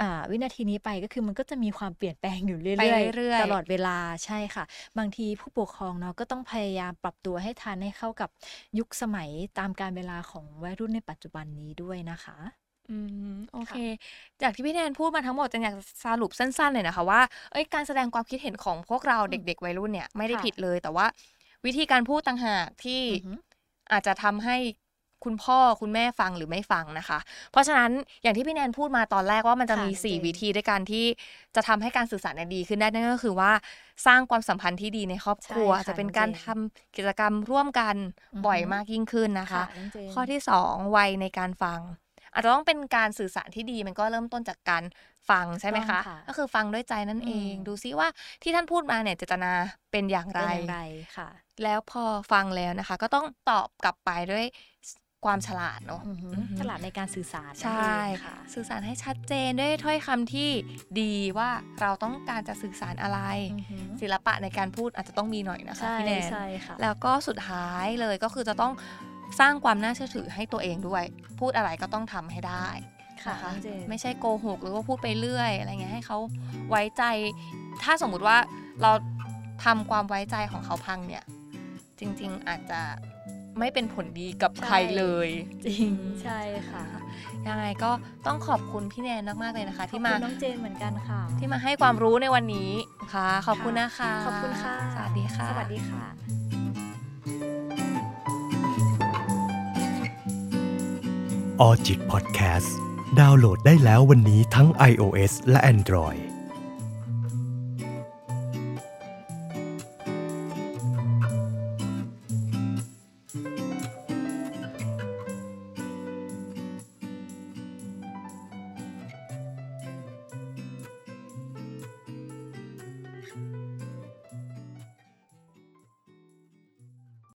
[0.00, 4.64] อ่าวินาทีนี้ไปก็คือมันก็จะมีความเปลี่ยนแปลงอยู่เรื่ไปอยเรื่อยๆๆตลอดเวลาใช่ค่ะ
[4.98, 8.30] บางทีผู้ปกครองเนาะก็ต้องพยายามปรับตัวให้ทันให้เข้ากับ
[8.78, 12.96] ยุคสมัยตามการเวลาของวัยรุ่นในปัจจุบันนี้ด้วยนะคะ อื
[13.30, 13.74] ม โอเค
[14.42, 17.20] จากที่พี่แนนพูดมาทั้งหมดจะอยากสรุปสั้นๆเลยนะคะว่า
[17.52, 21.06] เอ้ยการแสดงความคิดเห็นของพวกเราอืม เด็ก ๆ วัยรุ่นเนี่ยไม่ได้ค่ะ ผิดเลย แต่ว่า
[21.64, 23.36] วิธีการพูดต่างหากที่อือหือ
[23.92, 24.56] อาจจะทำให้
[25.24, 27.18] คุณพ่อคุณแม่ฟังหรือไม่ฟังนะคะ
[27.52, 27.90] เพราะฉะนั้น
[28.22, 31.04] อย่างที่พี่แนนพูดมาตอนแรกว่ามันจะค่ะมีน้องเจน4วิธีด้วยกันที่
[31.56, 33.52] จะทำให้การสื่อสารเนี่ยดีขึ้นได้นั่นก็คือว่า
[34.06, 37.96] สร้างความสัมพันธ์ที่ดีในครอบครัวใช่ค่ะจะเป็นน้องการเจนทำกิจกรรมร่วมกัน
[38.34, 41.80] อือหือบ่อยมากยิ่งขึ้นนะคะน้องเจน ข้อที่สองวัยในการฟัง
[42.36, 44.84] อาจจะต้องเป็นการสื่อสารที่ดีมันก็เริ่มต้นจากการ
[45.30, 48.08] ฟังใช่ไหมต้องคะค่ะก็คือฟังด้วยใจนั่นเองอืมดูซิว่า
[48.42, 49.52] ที่ท่านพูดมาเนี่ยเจตนา
[49.92, 50.80] เป็นอย่างไรเป็นอย่างไร
[51.16, 51.28] ค่ะ
[51.62, 54.44] แล้วพอฟังแล้วนะคะ ก็ต้องตอบกลับไปด้วย
[55.26, 60.50] ความฉลาดเนาะอือหืออือหือฉลาดในการสื่อสารใช่นั่นเองค่ะ สื่อสารให้ชัดเจนด้วยถ้อยคำที่
[61.00, 63.20] ดีว่าเราต้องการจะสื่อสารอะไร
[63.52, 68.72] อือหือศิลปะในการพูดอาจจะต้องมีหน่อยนะคะใช่พี่แนนใช่ค่ะแล้วก็สุดท้ายเลยก็คือจะต้อง
[69.40, 71.04] สร้างความน่าเชื่อถือให้ตัวเองด้วย
[71.40, 72.68] พูดอะไรก็ต้องทำให้ได้
[73.30, 73.52] นะะ
[73.88, 76.18] ไม่ใช่โกหกหรือว่าพูดไปเรื่อยอะไรเงี้ยให้เขา
[76.70, 77.02] ไว้ใจ
[77.82, 78.36] ถ้าสมมุติว่า
[78.82, 78.92] เรา
[79.64, 81.24] ทำความไว้ใจของเขาพังเนี่ย
[81.98, 82.80] จริง ๆอาจจะ
[83.58, 85.28] ไม่เป็นผลดีกับใครเลย
[85.66, 85.90] จริง
[86.22, 86.84] ใช่ค่ะ
[87.48, 87.90] ยังไงก็
[88.26, 92.70] ต้องขอบคุณพี่แนนมากๆเลยนะคะ ที่มาน้องเจนเหมือนกันค่ะ ที่มาให้ความรู้ในวันนี้
[93.14, 96.45] ค่ะ ขอบคุณนะคะ ขอบคุณค่ะ สวัสดีค่ะ สวัสดีค่ะ
[101.60, 102.76] ออจิตพอดแคสต์
[103.18, 106.25] ดาวน์โหลดได้แล้ววันนี้ทั้ง iOS และ Android